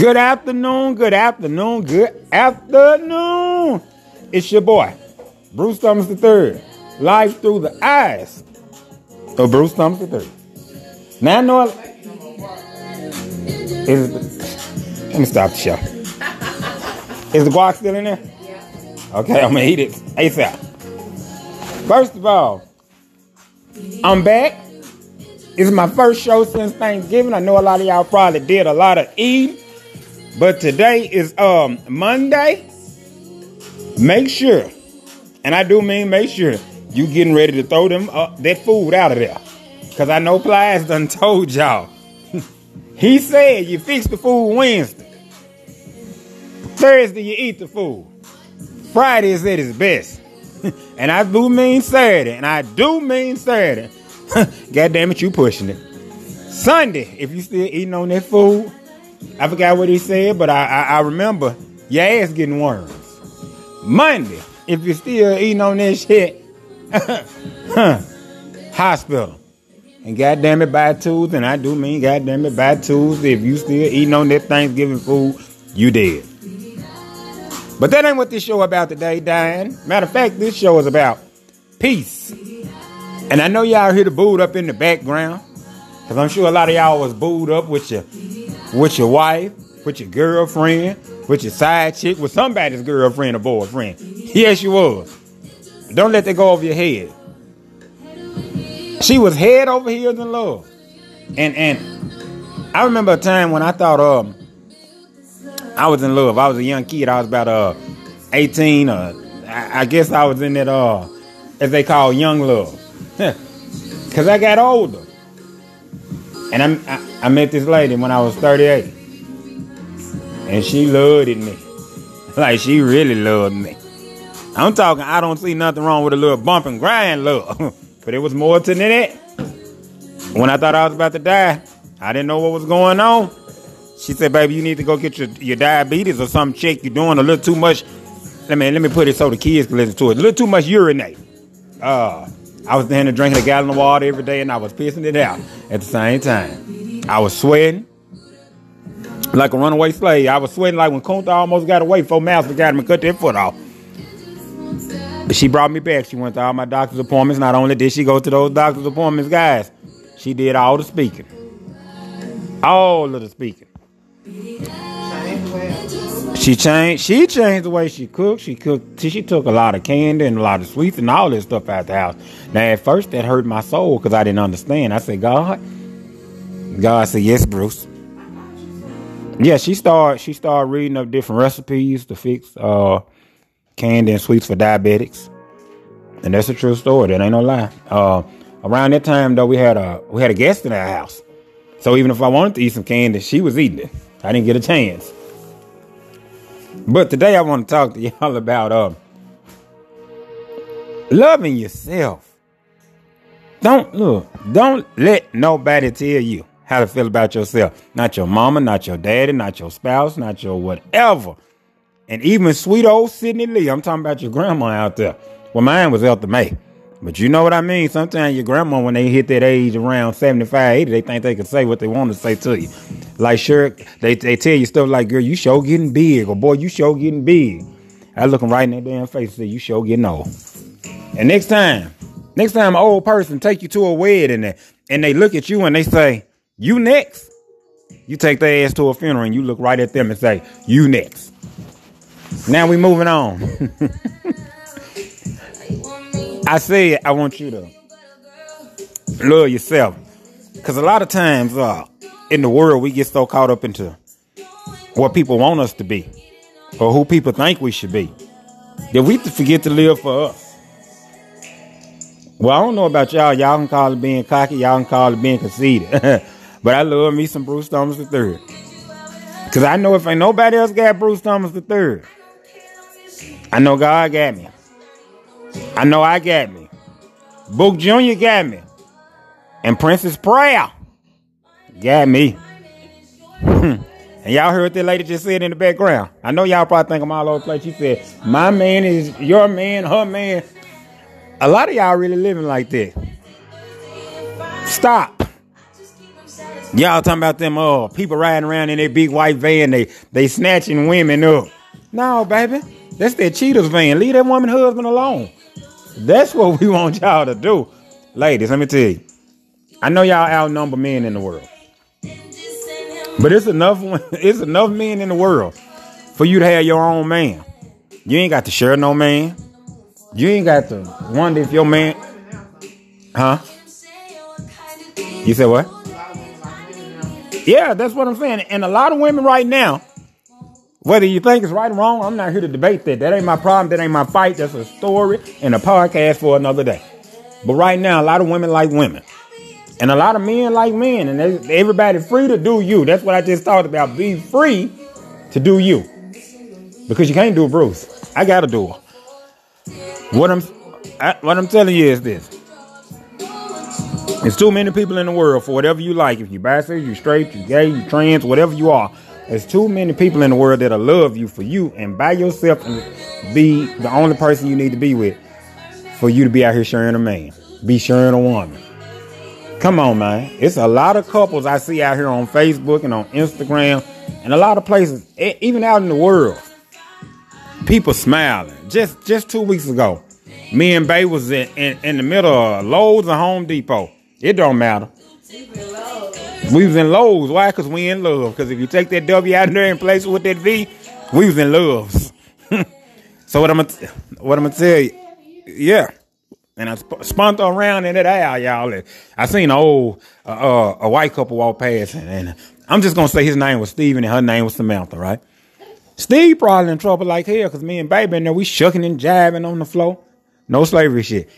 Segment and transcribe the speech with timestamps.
[0.00, 3.82] Good afternoon, good afternoon, good afternoon.
[4.32, 4.94] It's your boy,
[5.52, 6.58] Bruce Thomas III,
[7.00, 8.42] live through the eyes
[9.36, 10.26] of Bruce Thomas III.
[11.20, 11.68] Now I know
[13.86, 14.10] is
[15.10, 15.74] let me stop the show.
[17.36, 18.18] Is the guac still in there?
[19.12, 20.56] Okay, I'm gonna eat it ASAP.
[21.86, 22.66] First of all,
[24.02, 24.64] I'm back.
[25.56, 27.34] This is my first show since Thanksgiving.
[27.34, 29.59] I know a lot of y'all probably did a lot of eating.
[30.40, 32.66] But today is um Monday.
[33.98, 34.70] Make sure,
[35.44, 36.54] and I do mean make sure,
[36.88, 39.38] you getting ready to throw them uh, that food out of there.
[39.98, 41.90] Cause I know Plies done told y'all.
[42.96, 45.12] he said you fix the food Wednesday.
[46.76, 48.06] Thursday you eat the food.
[48.94, 50.22] Friday is at its best.
[50.96, 52.32] and I do mean Saturday.
[52.32, 53.90] And I do mean Saturday.
[54.72, 55.76] God damn it, you pushing it.
[56.50, 58.72] Sunday, if you still eating on that food,
[59.38, 61.56] I forgot what he said, but I, I, I remember
[61.88, 62.92] your ass getting worms.
[63.82, 66.44] Monday, if you're still eating on that shit,
[68.74, 69.36] hospital.
[70.04, 73.58] And goddamn it, by Tuesday, and I do mean goddamn it, by Tuesday, if you
[73.58, 75.36] still eating on that Thanksgiving food,
[75.74, 76.24] you dead.
[77.78, 79.76] But that ain't what this show about today, Diane.
[79.86, 81.18] Matter of fact, this show is about
[81.78, 82.30] peace.
[83.30, 85.42] And I know y'all hear the booed up in the background.
[86.08, 88.02] Cause I'm sure a lot of y'all was booed up with your
[88.72, 89.52] with your wife,
[89.84, 94.00] with your girlfriend, with your side chick, with somebody's girlfriend or boyfriend.
[94.00, 95.16] Yes, you was.
[95.94, 97.12] Don't let that go over your head.
[99.02, 100.70] She was head over heels in love.
[101.36, 104.34] And and I remember a time when I thought um
[105.76, 106.38] I was in love.
[106.38, 107.08] I was a young kid.
[107.08, 107.74] I was about uh
[108.32, 109.12] 18 uh
[109.46, 111.08] I, I guess I was in that uh
[111.60, 112.78] as they call young love.
[113.18, 115.02] Cause I got older.
[116.52, 118.84] And I, I, I met this lady when I was 38.
[120.48, 121.56] And she loved me.
[122.36, 123.76] Like she really loved me.
[124.56, 127.74] I'm talking, I don't see nothing wrong with a little bump and grind love.
[128.04, 129.10] but it was more to that.
[130.32, 131.60] When I thought I was about to die,
[132.00, 133.30] I didn't know what was going on.
[133.98, 136.82] She said, baby, you need to go get your, your diabetes or some check.
[136.82, 137.84] You're doing a little too much.
[138.48, 140.14] Let me let me put it so the kids can listen to it.
[140.14, 141.18] A little too much urinate.
[141.82, 142.28] Uh
[142.68, 145.16] I was there drinking a gallon of water every day and I was pissing it
[145.16, 145.40] out
[145.70, 147.02] at the same time.
[147.08, 147.86] I was sweating
[149.32, 150.28] like a runaway slave.
[150.28, 152.02] I was sweating like when Kunta almost got away.
[152.02, 153.54] Four miles got him and cut their foot off.
[155.26, 156.06] But she brought me back.
[156.06, 157.38] She went to all my doctor's appointments.
[157.38, 159.70] Not only did she go to those doctor's appointments, guys,
[160.18, 161.26] she did all the speaking.
[162.62, 163.68] All of the speaking.
[166.40, 167.04] She changed.
[167.04, 168.40] She changed the way she cooked.
[168.40, 168.98] She cooked.
[168.98, 171.68] She took a lot of candy and a lot of sweets and all this stuff
[171.68, 172.14] out the house.
[172.54, 174.94] Now, at first, that hurt my soul because I didn't understand.
[174.94, 175.60] I said, "God."
[176.80, 177.86] God said, "Yes, Bruce."
[179.38, 180.18] Yeah, she started.
[180.18, 183.00] She started reading up different recipes to fix uh,
[183.76, 185.28] candy and sweets for diabetics,
[186.22, 187.08] and that's a true story.
[187.08, 187.70] That ain't no lie.
[187.90, 188.22] Uh,
[188.64, 191.20] around that time, though, we had a we had a guest in our house,
[191.80, 193.90] so even if I wanted to eat some candy, she was eating it.
[194.24, 195.12] I didn't get a chance.
[196.90, 198.90] But today I want to talk to y'all about uh,
[201.12, 202.34] loving yourself.
[203.60, 207.80] Don't look, don't let nobody tell you how to feel about yourself.
[207.94, 211.36] Not your mama, not your daddy, not your spouse, not your whatever.
[212.08, 215.14] And even sweet old Sidney Lee, I'm talking about your grandma out there.
[215.54, 216.58] Well, mine was Elta May.
[217.02, 217.88] But you know what I mean?
[217.88, 221.46] Sometimes your grandma, when they hit that age around 75, 80, they think they can
[221.46, 222.68] say what they want to say to you.
[223.18, 226.54] Like, sure, they, they tell you stuff like, girl, you sure getting big, or boy,
[226.54, 227.64] you sure getting big.
[228.16, 230.28] I look them right in their damn face and say, you sure getting old.
[231.16, 231.94] And next time,
[232.36, 234.54] next time an old person take you to a wedding and,
[234.90, 236.26] and they look at you and they say,
[236.58, 237.30] you next.
[238.06, 240.42] You take their ass to a funeral and you look right at them and say,
[240.66, 241.32] you next.
[242.48, 243.40] Now we moving on.
[246.50, 247.70] I said I want you to
[249.22, 249.96] love yourself.
[250.52, 251.84] Because a lot of times uh,
[252.28, 253.96] in the world, we get so caught up into
[254.94, 256.08] what people want us to be
[256.80, 258.12] or who people think we should be
[258.92, 260.56] that we forget to live for us.
[262.38, 263.32] Well, I don't know about y'all.
[263.32, 264.56] Y'all can call it being cocky.
[264.56, 265.88] Y'all can call it being conceited.
[266.64, 268.40] but I love me some Bruce Thomas III.
[269.44, 272.00] Because I know if ain't nobody else got Bruce Thomas III,
[273.52, 274.48] I know God got me.
[275.76, 276.68] I know I got me.
[277.50, 278.14] Book Jr.
[278.18, 278.60] got me.
[279.62, 280.70] And Princess Prayer
[281.80, 282.36] got me.
[283.42, 283.82] and
[284.26, 286.10] y'all heard what that lady just said in the background.
[286.22, 287.62] I know y'all probably think I'm all over the place.
[287.62, 290.44] She said, My man is your man, her man.
[291.40, 292.92] A lot of y'all really living like that.
[294.66, 295.22] Stop.
[296.72, 300.28] Y'all talking about them uh people riding around in their big white van, they they
[300.28, 301.48] snatching women up.
[301.90, 302.60] No, baby.
[302.92, 303.98] That's their cheaters van.
[303.98, 305.30] Leave that woman husband alone.
[305.98, 307.68] That's what we want y'all to do.
[308.14, 309.00] Ladies, let me tell you.
[309.82, 311.48] I know y'all outnumber men in the world.
[313.20, 313.78] But it's enough
[314.12, 315.54] it's enough men in the world
[316.14, 317.44] for you to have your own man.
[318.04, 319.36] You ain't got to share no man.
[320.14, 320.82] You ain't got to
[321.12, 321.94] wonder if your man
[323.14, 323.38] Huh?
[325.26, 325.68] You said what?
[327.46, 328.40] Yeah, that's what I'm saying.
[328.42, 329.82] And a lot of women right now,
[330.80, 333.00] whether you think it's right or wrong, I'm not here to debate that.
[333.00, 333.68] That ain't my problem.
[333.68, 334.38] That ain't my fight.
[334.38, 336.82] That's a story and a podcast for another day.
[337.44, 339.02] But right now, a lot of women like women.
[339.80, 341.08] And a lot of men like men.
[341.08, 342.84] And everybody's free to do you.
[342.84, 343.96] That's what I just talked about.
[343.96, 344.72] Be free
[345.32, 345.84] to do you.
[346.88, 348.14] Because you can't do Bruce.
[348.16, 348.80] I got to do her.
[350.12, 350.42] What I'm,
[350.98, 352.28] I, what I'm telling you is this.
[354.22, 356.20] There's too many people in the world for whatever you like.
[356.20, 358.92] If you bisexual, you straight, you gay, you trans, whatever you are.
[359.28, 362.64] There's too many people in the world that'll love you for you and by yourself
[362.66, 365.16] and be the only person you need to be with
[365.98, 367.32] for you to be out here sharing a man.
[367.64, 368.60] Be sharing a woman.
[369.60, 370.34] Come on, man.
[370.40, 373.84] It's a lot of couples I see out here on Facebook and on Instagram
[374.24, 376.40] and a lot of places, even out in the world.
[377.66, 378.56] People smiling.
[378.68, 380.02] Just just two weeks ago,
[380.52, 383.90] me and Bay was in, in, in the middle of Lowe's and Home Depot.
[384.20, 384.88] It don't matter.
[386.52, 387.30] We was in Lowe's.
[387.30, 387.50] Why?
[387.50, 388.32] Because we in love.
[388.32, 390.68] Because if you take that W out there and place it with that V,
[391.12, 391.92] we was in love.
[393.26, 393.68] so what I'm gonna
[394.18, 394.92] what I'm gonna tell you,
[395.46, 395.90] yeah.
[396.56, 398.82] And I sp- spun around in that aisle, y'all.
[399.16, 402.34] I seen a old uh, uh, a white couple walk past, and, and
[402.68, 405.20] I'm just gonna say his name was Steven and her name was Samantha, right?
[405.96, 408.98] Steve probably in trouble like hell because me and baby in there, we shucking and
[408.98, 409.98] jiving on the floor.
[410.48, 411.30] No slavery shit.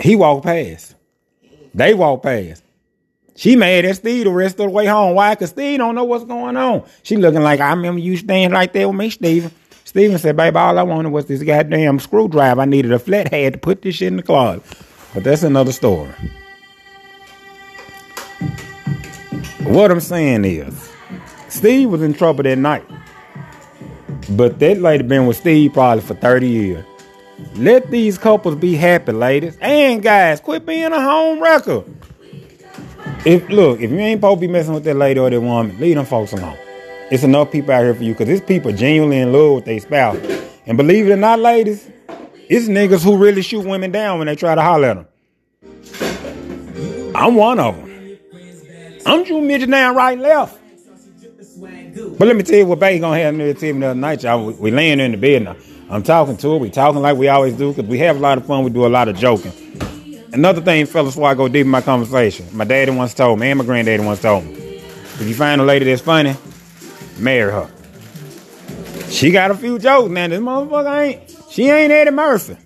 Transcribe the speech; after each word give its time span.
He 0.00 0.16
walked 0.16 0.44
past. 0.44 0.96
They 1.74 1.94
walked 1.94 2.24
past. 2.24 2.64
She 3.38 3.54
mad 3.54 3.84
at 3.84 3.94
Steve 3.94 4.24
the 4.24 4.32
rest 4.32 4.58
of 4.58 4.66
the 4.66 4.70
way 4.70 4.86
home. 4.86 5.14
Why? 5.14 5.32
Because 5.32 5.50
Steve 5.50 5.78
don't 5.78 5.94
know 5.94 6.02
what's 6.02 6.24
going 6.24 6.56
on. 6.56 6.82
She 7.04 7.16
looking 7.16 7.44
like, 7.44 7.60
I 7.60 7.70
remember 7.70 8.00
you 8.00 8.16
staying 8.16 8.50
right 8.50 8.72
there 8.72 8.88
with 8.88 8.96
me, 8.96 9.10
Steven. 9.10 9.52
Steven 9.84 10.18
said, 10.18 10.36
baby, 10.36 10.56
all 10.56 10.76
I 10.76 10.82
wanted 10.82 11.10
was 11.10 11.26
this 11.26 11.44
goddamn 11.44 12.00
screwdriver. 12.00 12.62
I 12.62 12.64
needed 12.64 12.90
a 12.90 12.98
flathead 12.98 13.52
to 13.52 13.58
put 13.60 13.82
this 13.82 13.94
shit 13.94 14.08
in 14.08 14.16
the 14.16 14.24
closet. 14.24 14.64
But 15.14 15.22
that's 15.22 15.44
another 15.44 15.70
story. 15.70 16.10
What 19.62 19.92
I'm 19.92 20.00
saying 20.00 20.44
is, 20.44 20.90
Steve 21.48 21.90
was 21.90 22.02
in 22.02 22.14
trouble 22.14 22.42
that 22.42 22.58
night. 22.58 22.84
But 24.30 24.58
that 24.58 24.80
lady 24.80 25.04
been 25.04 25.28
with 25.28 25.36
Steve 25.36 25.74
probably 25.74 26.02
for 26.02 26.14
30 26.14 26.48
years. 26.48 26.84
Let 27.54 27.88
these 27.92 28.18
couples 28.18 28.56
be 28.56 28.74
happy, 28.74 29.12
ladies. 29.12 29.56
And 29.60 30.02
guys, 30.02 30.40
quit 30.40 30.66
being 30.66 30.92
a 30.92 31.00
home 31.00 31.40
wrecker. 31.40 31.84
If 33.28 33.50
look, 33.50 33.82
if 33.82 33.90
you 33.90 33.98
ain't 33.98 34.20
supposed 34.20 34.40
to 34.40 34.42
be 34.46 34.48
messing 34.50 34.72
with 34.72 34.84
that 34.84 34.96
lady 34.96 35.20
or 35.20 35.28
that 35.28 35.38
woman, 35.38 35.78
leave 35.78 35.96
them 35.96 36.06
folks 36.06 36.32
alone. 36.32 36.56
It's 37.10 37.24
enough 37.24 37.52
people 37.52 37.72
out 37.72 37.82
here 37.82 37.94
for 37.94 38.02
you 38.02 38.14
because 38.14 38.30
it's 38.30 38.42
people 38.42 38.72
genuinely 38.72 39.18
in 39.18 39.34
love 39.34 39.56
with 39.56 39.64
their 39.66 39.78
spouse. 39.80 40.16
And 40.64 40.78
believe 40.78 41.06
it 41.06 41.12
or 41.12 41.16
not, 41.16 41.38
ladies, 41.38 41.90
it's 42.48 42.68
niggas 42.68 43.04
who 43.04 43.18
really 43.18 43.42
shoot 43.42 43.66
women 43.66 43.92
down 43.92 44.16
when 44.16 44.28
they 44.28 44.34
try 44.34 44.54
to 44.54 44.62
holler 44.62 44.88
at 44.88 44.94
them. 44.94 45.06
I'm 47.14 47.34
one 47.34 47.60
of 47.60 47.76
them. 47.76 48.18
I'm 49.04 49.26
shooting 49.26 49.46
midget 49.46 49.70
down 49.70 49.94
right 49.94 50.12
and 50.12 50.22
left. 50.22 50.58
But 52.18 52.28
let 52.28 52.34
me 52.34 52.42
tell 52.42 52.56
you 52.56 52.66
what 52.66 52.78
Bay 52.78 52.98
gonna 52.98 53.18
have 53.18 53.34
me 53.34 53.52
the 53.52 53.70
other 53.72 53.94
night, 53.94 54.22
y'all. 54.22 54.46
We, 54.46 54.54
we 54.54 54.70
laying 54.70 55.00
in 55.00 55.10
the 55.10 55.18
bed 55.18 55.42
now. 55.42 55.56
I'm 55.90 56.02
talking 56.02 56.38
to 56.38 56.52
her. 56.52 56.56
We 56.56 56.70
talking 56.70 57.02
like 57.02 57.18
we 57.18 57.28
always 57.28 57.52
do 57.52 57.74
because 57.74 57.90
we 57.90 57.98
have 57.98 58.16
a 58.16 58.20
lot 58.20 58.38
of 58.38 58.46
fun. 58.46 58.64
We 58.64 58.70
do 58.70 58.86
a 58.86 58.88
lot 58.88 59.08
of 59.08 59.18
joking. 59.18 59.52
Another 60.32 60.60
thing, 60.60 60.86
fellas, 60.86 61.14
before 61.14 61.28
I 61.28 61.34
go 61.34 61.48
deep 61.48 61.64
in 61.64 61.68
my 61.68 61.80
conversation, 61.80 62.46
my 62.52 62.64
daddy 62.64 62.90
once 62.90 63.14
told 63.14 63.38
me, 63.38 63.50
and 63.50 63.58
my 63.58 63.64
granddaddy 63.64 64.04
once 64.04 64.20
told 64.20 64.44
me, 64.44 64.52
if 64.52 65.22
you 65.26 65.34
find 65.34 65.60
a 65.60 65.64
lady 65.64 65.86
that's 65.86 66.02
funny, 66.02 66.36
marry 67.18 67.50
her. 67.50 67.70
She 69.10 69.30
got 69.30 69.50
a 69.50 69.54
few 69.54 69.78
jokes 69.78 70.10
man. 70.10 70.30
This 70.30 70.40
motherfucker 70.40 71.02
ain't. 71.02 71.36
She 71.50 71.68
ain't 71.70 71.90
Eddie 71.90 72.10
Murphy, 72.10 72.56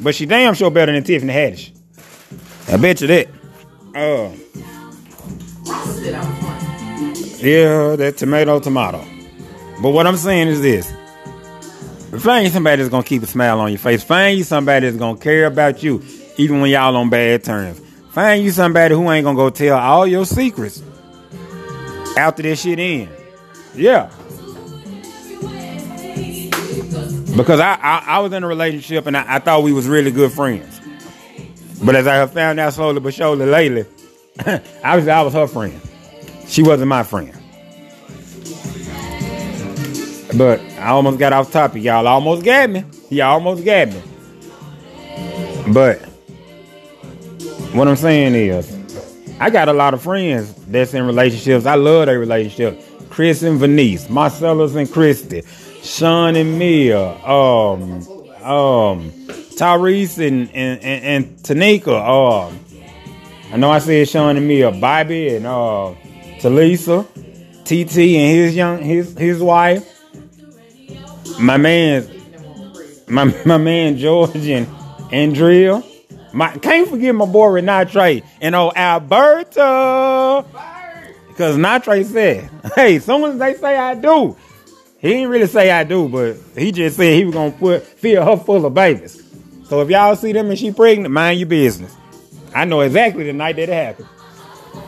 but 0.00 0.14
she 0.14 0.26
damn 0.26 0.54
sure 0.54 0.70
better 0.70 0.92
than 0.92 1.04
Tiffany 1.04 1.32
Haddish. 1.32 1.70
I 2.68 2.76
bet 2.78 3.00
you 3.02 3.06
that. 3.08 3.28
Uh, 3.94 4.30
yeah, 7.42 7.96
that 7.96 8.14
tomato, 8.16 8.60
tomato. 8.60 9.04
But 9.82 9.90
what 9.90 10.06
I'm 10.06 10.16
saying 10.16 10.48
is 10.48 10.62
this. 10.62 10.92
Find 12.18 12.44
you 12.44 12.50
somebody 12.50 12.82
that's 12.82 12.90
gonna 12.90 13.04
keep 13.04 13.22
a 13.22 13.26
smile 13.26 13.60
on 13.60 13.70
your 13.70 13.78
face. 13.78 14.02
Find 14.02 14.36
you 14.36 14.44
somebody 14.44 14.86
that's 14.86 14.98
gonna 14.98 15.18
care 15.18 15.46
about 15.46 15.82
you, 15.82 16.02
even 16.36 16.60
when 16.60 16.70
y'all 16.70 16.96
on 16.96 17.10
bad 17.10 17.44
terms. 17.44 17.80
Find 18.10 18.42
you 18.42 18.50
somebody 18.50 18.94
who 18.94 19.10
ain't 19.10 19.24
gonna 19.24 19.36
go 19.36 19.50
tell 19.50 19.78
all 19.78 20.06
your 20.06 20.26
secrets 20.26 20.82
after 22.16 22.42
this 22.42 22.62
shit 22.62 22.78
in. 22.78 23.08
Yeah. 23.74 24.10
Because 27.36 27.60
I, 27.60 27.74
I, 27.74 28.04
I 28.06 28.18
was 28.18 28.32
in 28.32 28.42
a 28.42 28.48
relationship 28.48 29.06
and 29.06 29.16
I, 29.16 29.36
I, 29.36 29.38
thought 29.38 29.62
we 29.62 29.72
was 29.72 29.86
really 29.86 30.10
good 30.10 30.32
friends. 30.32 30.80
But 31.82 31.94
as 31.94 32.06
I 32.06 32.16
have 32.16 32.32
found 32.32 32.58
out 32.58 32.74
slowly 32.74 33.00
but 33.00 33.14
surely 33.14 33.46
lately, 33.46 33.86
was 34.44 35.08
I 35.08 35.22
was 35.22 35.32
her 35.34 35.46
friend. 35.46 35.80
She 36.48 36.62
wasn't 36.62 36.88
my 36.88 37.04
friend. 37.04 37.32
But 40.36 40.60
I 40.78 40.88
almost 40.88 41.18
got 41.18 41.32
off 41.32 41.52
topic. 41.52 41.82
Y'all 41.84 42.06
almost 42.06 42.44
got 42.44 42.68
me. 42.70 42.84
Y'all 43.08 43.34
almost 43.34 43.64
got 43.64 43.88
me. 43.88 44.02
But 45.72 46.09
what 47.72 47.88
I'm 47.88 47.96
saying 47.96 48.34
is, 48.34 48.76
I 49.40 49.50
got 49.50 49.68
a 49.68 49.72
lot 49.72 49.94
of 49.94 50.02
friends 50.02 50.52
that's 50.66 50.94
in 50.94 51.06
relationships. 51.06 51.66
I 51.66 51.74
love 51.74 52.06
their 52.06 52.18
relationship. 52.18 52.82
Chris 53.08 53.42
and 53.42 53.58
Venice, 53.58 54.08
Marcellus 54.08 54.74
and 54.74 54.90
Christy, 54.90 55.42
Sean 55.82 56.36
and 56.36 56.58
Mia, 56.58 57.10
um, 57.24 57.92
um, 58.42 59.10
Tyrese 59.56 60.26
and 60.26 60.50
and, 60.54 60.82
and, 60.82 61.04
and 61.04 61.36
Tanika. 61.38 62.48
Um, 62.48 62.58
I 63.52 63.56
know 63.56 63.70
I 63.70 63.78
said 63.80 64.08
Sean 64.08 64.36
and 64.36 64.46
Mia, 64.46 64.70
Bobby 64.70 65.34
and 65.34 65.46
uh, 65.46 65.94
Talisa, 66.40 67.04
TT 67.64 67.98
and 67.98 68.36
his 68.36 68.54
young 68.54 68.82
his 68.82 69.16
his 69.18 69.40
wife 69.40 69.96
my 71.40 71.56
man, 71.56 72.06
my 73.08 73.24
my 73.44 73.56
man 73.56 73.96
George 73.96 74.36
and 74.36 74.68
Andrea. 75.10 75.82
My 76.32 76.56
can't 76.58 76.88
forget 76.88 77.14
my 77.14 77.26
boy 77.26 77.60
Renatre 77.60 78.22
and 78.40 78.54
old 78.54 78.74
Alberto. 78.76 80.46
Because 81.28 81.56
Natre 81.56 82.04
said, 82.04 82.50
hey, 82.74 82.98
soon 82.98 83.24
as 83.24 83.38
they 83.38 83.54
say 83.54 83.76
I 83.76 83.94
do, 83.94 84.36
he 84.98 85.08
didn't 85.08 85.30
really 85.30 85.46
say 85.46 85.70
I 85.70 85.84
do, 85.84 86.08
but 86.08 86.36
he 86.56 86.70
just 86.70 86.96
said 86.96 87.14
he 87.14 87.24
was 87.24 87.34
gonna 87.34 87.52
put 87.52 87.82
fill 87.82 88.24
her 88.24 88.36
full 88.36 88.66
of 88.66 88.74
babies. 88.74 89.22
So 89.68 89.80
if 89.80 89.88
y'all 89.88 90.16
see 90.16 90.32
them 90.32 90.50
and 90.50 90.58
she 90.58 90.72
pregnant, 90.72 91.12
mind 91.12 91.38
your 91.40 91.48
business. 91.48 91.96
I 92.54 92.64
know 92.64 92.80
exactly 92.80 93.24
the 93.24 93.32
night 93.32 93.56
that 93.56 93.68
it 93.68 93.68
happened. 93.68 94.08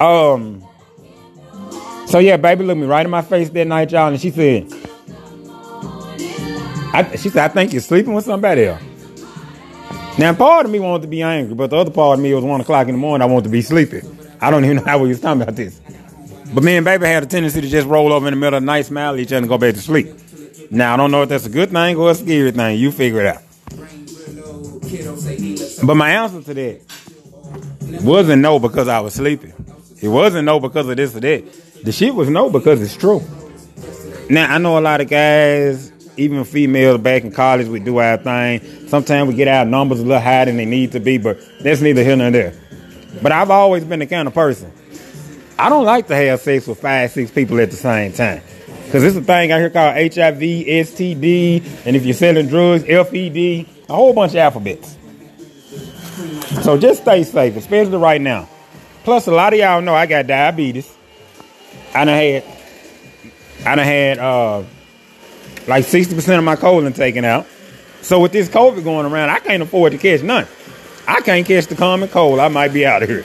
Um. 0.00 0.66
So 2.06 2.18
yeah, 2.18 2.37
baby 2.37 2.64
looked 2.64 2.80
me 2.80 2.87
right 2.87 3.06
in 3.06 3.11
my 3.11 3.22
face 3.22 3.49
that 3.50 3.66
night, 3.66 3.90
y'all, 3.90 4.08
and 4.08 4.20
she 4.20 4.30
said, 4.30 4.70
I, 6.92 7.16
she 7.16 7.30
said, 7.30 7.50
I 7.50 7.54
think 7.54 7.72
you're 7.72 7.80
sleeping 7.80 8.12
with 8.12 8.26
somebody 8.26 8.66
else. 8.66 8.82
Now, 10.19 10.35
part 10.35 10.66
of 10.66 10.73
me 10.73 10.78
wanted 10.78 11.02
to 11.02 11.09
be 11.09 11.23
angry, 11.23 11.54
but 11.54 11.71
the 11.71 11.76
other 11.76 11.90
part 11.90 12.19
of 12.19 12.23
me 12.23 12.35
was 12.35 12.45
one 12.45 12.61
o'clock 12.61 12.87
in 12.88 12.95
the 12.95 12.99
morning. 12.99 13.23
I 13.23 13.33
wanted 13.33 13.45
to 13.45 13.50
be 13.50 13.62
sleeping. 13.62 14.02
I 14.40 14.50
don't 14.50 14.64
even 14.64 14.76
know 14.78 14.85
how 14.85 14.99
we 14.99 15.09
was 15.09 15.21
talking 15.21 15.42
about 15.42 15.57
this. 15.57 15.81
But 16.52 16.62
me 16.62 16.76
and 16.76 16.85
baby 16.85 17.07
had 17.07 17.23
a 17.23 17.26
tendency 17.26 17.62
to 17.62 17.69
just 17.69 17.88
roll 17.88 18.12
over 18.12 18.28
in 18.28 18.35
the 18.35 18.40
middle 18.40 18.59
of 18.59 18.62
the 18.62 18.66
night, 18.66 18.87
smile 18.87 19.14
at 19.14 19.21
each 19.21 19.28
other, 19.28 19.38
and 19.38 19.49
go 19.49 19.57
back 19.57 19.75
to 19.75 19.81
sleep. 19.81 20.09
Now 20.71 20.95
I 20.95 20.97
don't 20.97 21.11
know 21.11 21.23
if 21.23 21.28
that's 21.28 21.47
a 21.47 21.50
good 21.50 21.71
thing 21.71 21.97
or 21.97 22.11
a 22.11 22.14
scary 22.14 22.50
thing. 22.50 22.78
You 22.78 22.92
figure 22.92 23.21
it 23.21 23.26
out. 23.26 23.42
But 25.85 25.95
my 25.95 26.11
answer 26.11 26.42
to 26.42 26.54
that 26.54 26.81
wasn't 28.02 28.42
no 28.42 28.59
because 28.59 28.88
I 28.88 29.00
was 29.00 29.14
sleeping. 29.14 29.52
It 30.00 30.09
wasn't 30.09 30.45
no 30.47 30.61
because 30.61 30.88
of 30.88 30.97
this 30.97 31.14
or 31.14 31.21
that. 31.21 31.45
The 31.85 31.92
shit 31.92 32.14
was 32.14 32.28
no 32.28 32.50
because 32.50 32.81
it's 32.83 32.97
true. 32.97 33.23
Now 34.28 34.52
I 34.52 34.59
know 34.59 34.78
a 34.78 34.81
lot 34.81 35.00
of 35.00 35.09
guys, 35.09 35.91
even 36.16 36.45
females 36.45 37.00
back 37.00 37.25
in 37.25 37.33
college, 37.33 37.69
we 37.69 37.81
do 37.81 37.99
our 37.99 38.16
thing. 38.16 38.88
Sometimes 38.88 39.28
we 39.28 39.35
get 39.35 39.49
our 39.49 39.64
numbers 39.64 40.00
a 40.00 40.02
little 40.02 40.21
higher 40.21 40.45
than 40.45 40.57
they 40.57 40.64
need 40.64 40.92
to 40.92 41.00
be, 41.00 41.19
but 41.19 41.38
that's 41.61 41.81
neither 41.81 42.04
here 42.04 42.16
nor 42.16 42.31
there. 42.31 42.54
But 43.23 43.33
I've 43.33 43.50
always 43.50 43.85
been 43.85 44.00
the 44.00 44.07
kind 44.07 44.28
of 44.28 44.35
person. 44.35 44.73
I 45.59 45.69
don't 45.69 45.85
like 45.85 46.07
to 46.09 46.16
have 46.16 46.40
sex 46.40 46.66
with 46.66 46.81
five, 46.81 47.11
six 47.11 47.31
people 47.31 47.61
at 47.61 47.71
the 47.71 47.76
same 47.76 48.12
time. 48.12 48.42
Because 48.85 49.04
it's 49.04 49.16
a 49.16 49.23
thing 49.23 49.52
out 49.52 49.59
here 49.59 49.71
called 49.71 49.95
HIV, 49.95 50.40
STD, 50.40 51.87
and 51.87 51.97
if 51.97 52.04
you're 52.04 52.14
selling 52.14 52.49
drugs, 52.49 52.85
FED, 52.85 53.37
a 53.37 53.66
whole 53.88 54.12
bunch 54.12 54.33
of 54.33 54.38
alphabets. 54.38 54.99
So 56.62 56.78
just 56.78 57.02
stay 57.02 57.23
safe, 57.23 57.57
especially 57.57 57.97
right 57.97 58.21
now. 58.21 58.49
Plus, 59.04 59.26
a 59.26 59.33
lot 59.33 59.52
of 59.52 59.59
y'all 59.59 59.81
know 59.81 59.95
I 59.95 60.07
got 60.07 60.26
diabetes. 60.26 60.95
I 61.95 62.04
done 62.04 62.14
had, 62.14 62.45
I 63.64 63.75
done 63.76 63.87
had 63.87 64.19
uh, 64.19 64.62
like 65.66 65.85
60% 65.85 66.38
of 66.38 66.45
my 66.45 66.57
colon 66.57 66.92
taken 66.92 67.25
out. 67.25 67.47
So 68.02 68.21
with 68.21 68.33
this 68.33 68.49
COVID 68.49 68.83
going 68.85 69.07
around, 69.07 69.31
I 69.31 69.38
can't 69.38 69.62
afford 69.62 69.92
to 69.92 69.99
catch 69.99 70.23
none. 70.23 70.47
I 71.07 71.21
can't 71.21 71.47
catch 71.47 71.66
the 71.66 71.76
common 71.76 72.09
cold. 72.09 72.38
I 72.38 72.49
might 72.49 72.73
be 72.73 72.85
out 72.85 73.02
of 73.02 73.09
here. 73.09 73.25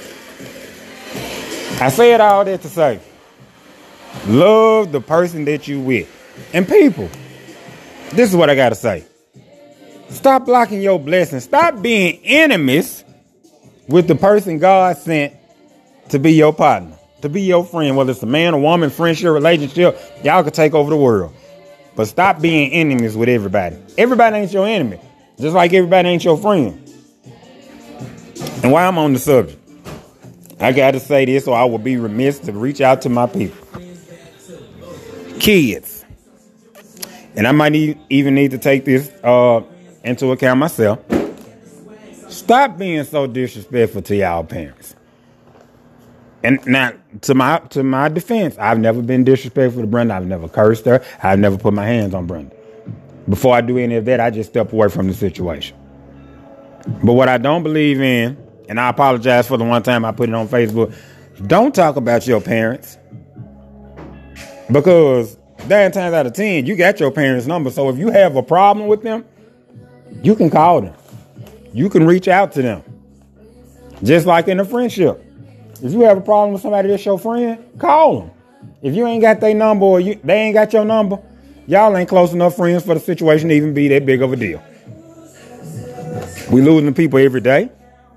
I 1.80 1.90
said 1.90 2.22
all 2.22 2.44
that 2.46 2.62
to 2.62 2.70
say, 2.70 3.00
love 4.28 4.92
the 4.92 5.02
person 5.02 5.46
that 5.46 5.68
you 5.68 5.80
with. 5.80 6.14
And 6.54 6.68
people, 6.68 7.10
this 8.12 8.30
is 8.30 8.36
what 8.36 8.50
I 8.50 8.56
got 8.56 8.70
to 8.70 8.76
say. 8.76 9.06
Stop 10.10 10.46
blocking 10.46 10.82
your 10.82 11.00
blessings. 11.00 11.44
Stop 11.44 11.82
being 11.82 12.20
enemies 12.24 13.04
with 13.88 14.08
the 14.08 14.16
person 14.16 14.60
God 14.60 14.98
sent 14.98 15.34
to 16.10 16.20
be 16.20 16.34
your 16.34 16.54
partner, 16.54 16.98
to 17.22 17.30
be 17.30 17.42
your 17.42 17.66
friend, 17.66 17.98
whether 17.98 18.12
it's 18.12 18.24
a 18.24 18.28
man, 18.28 18.54
a 18.54 18.60
woman, 18.60 18.90
friendship, 18.90 19.32
relationship, 19.32 20.00
y'all 20.24 20.44
could 20.44 20.54
take 20.54 20.74
over 20.74 20.90
the 20.90 20.98
world. 20.98 21.34
But 21.98 22.08
stop 22.08 22.40
being 22.40 22.72
enemies 22.74 23.18
with 23.18 23.28
everybody. 23.28 23.76
Everybody 23.98 24.38
ain't 24.38 24.54
your 24.54 24.68
enemy, 24.68 25.00
just 25.40 25.56
like 25.56 25.74
everybody 25.74 26.10
ain't 26.10 26.24
your 26.24 26.38
friend. 26.38 26.80
And 28.62 28.72
while 28.72 28.88
I'm 28.88 29.00
on 29.00 29.14
the 29.14 29.20
subject, 29.20 29.60
I 30.60 30.74
got 30.74 30.92
to 30.92 31.00
say 31.00 31.26
this, 31.26 31.48
or 31.48 31.58
I 31.58 31.64
will 31.64 31.80
be 31.80 31.98
remiss 31.98 32.38
to 32.42 32.52
reach 32.52 32.82
out 32.82 33.02
to 33.02 33.10
my 33.10 33.26
people. 33.26 33.58
Kids. 35.40 36.06
And 37.36 37.48
I 37.48 37.52
might 37.52 37.72
need, 37.72 38.00
even 38.10 38.36
need 38.36 38.52
to 38.52 38.60
take 38.60 38.86
this 38.86 39.12
uh, 39.24 39.64
into 40.04 40.32
account 40.32 40.60
myself. 40.60 41.00
Stop 42.30 42.78
being 42.78 43.06
so 43.06 43.26
disrespectful 43.26 44.04
to 44.04 44.16
y'all 44.16 44.44
parents. 44.44 44.94
And 46.48 46.66
now, 46.66 46.94
to 47.24 47.34
my 47.34 47.60
to 47.72 47.84
my 47.84 48.08
defense, 48.08 48.58
I've 48.58 48.80
never 48.80 49.02
been 49.02 49.26
disrespectful 49.26 49.82
to 49.82 49.88
Brenda. 49.88 50.14
I've 50.14 50.26
never 50.26 50.48
cursed 50.48 50.86
her. 50.86 51.04
I've 51.22 51.40
never 51.40 51.58
put 51.58 51.74
my 51.74 51.86
hands 51.86 52.14
on 52.14 52.26
Brenda. 52.26 52.56
Before 53.28 53.54
I 53.54 53.60
do 53.60 53.78
any 53.78 53.96
of 53.96 54.06
that, 54.06 54.22
I 54.22 54.30
just 54.30 54.52
step 54.52 54.72
away 54.72 54.88
from 54.88 55.08
the 55.08 55.14
situation. 55.14 55.76
But 57.04 57.14
what 57.14 57.28
I 57.28 57.38
don't 57.38 57.64
believe 57.64 58.00
in, 58.00 58.38
and 58.70 58.80
I 58.80 58.88
apologize 58.88 59.46
for 59.46 59.58
the 59.58 59.66
one 59.66 59.84
time 59.84 60.06
I 60.06 60.14
put 60.14 60.30
it 60.30 60.36
on 60.36 60.48
Facebook, 60.48 60.96
don't 61.48 61.76
talk 61.76 61.98
about 61.98 62.26
your 62.26 62.40
parents. 62.40 62.98
Because 64.72 65.38
nine 65.68 65.92
times 65.92 66.14
out 66.14 66.28
of 66.28 66.34
ten, 66.34 66.66
you 66.66 66.78
got 66.78 66.98
your 67.02 67.12
parents' 67.12 67.46
number. 67.46 67.72
So 67.72 67.90
if 67.90 67.98
you 67.98 68.10
have 68.10 68.38
a 68.38 68.44
problem 68.44 68.88
with 68.88 69.04
them, 69.04 69.26
you 70.24 70.34
can 70.34 70.50
call 70.50 70.80
them. 70.80 70.96
You 71.74 71.90
can 71.90 72.08
reach 72.08 72.30
out 72.30 72.54
to 72.54 72.62
them. 72.62 72.84
Just 74.02 74.26
like 74.26 74.48
in 74.48 74.62
a 74.62 74.66
friendship. 74.66 75.26
If 75.82 75.94
you 75.94 76.02
have 76.02 76.18
a 76.18 76.22
problem 76.22 76.54
with 76.54 76.62
somebody 76.62 76.90
that's 76.90 77.06
your 77.06 77.20
friend, 77.20 77.64
call 77.80 78.22
them. 78.22 78.32
If 78.82 78.96
you 78.96 79.06
ain't 79.06 79.22
got 79.22 79.40
their 79.40 79.54
number 79.54 79.86
or 79.86 80.00
you, 80.00 80.20
they 80.24 80.42
ain't 80.42 80.54
got 80.54 80.74
your 80.74 80.86
number, 80.86 81.20
y'all 81.68 81.96
ain't 81.96 82.10
close 82.10 82.34
enough 82.34 82.56
friends 82.56 82.84
for 82.84 82.94
the 82.94 83.00
situation 83.00 83.50
to 83.50 83.56
even 83.56 83.74
be 83.74 83.88
that 83.90 84.06
big 84.06 84.22
of 84.22 84.34
a 84.34 84.36
deal. 84.36 84.64
We 86.52 86.62
losing 86.62 86.94
people 86.94 87.20
every 87.20 87.42
day, 87.42 87.70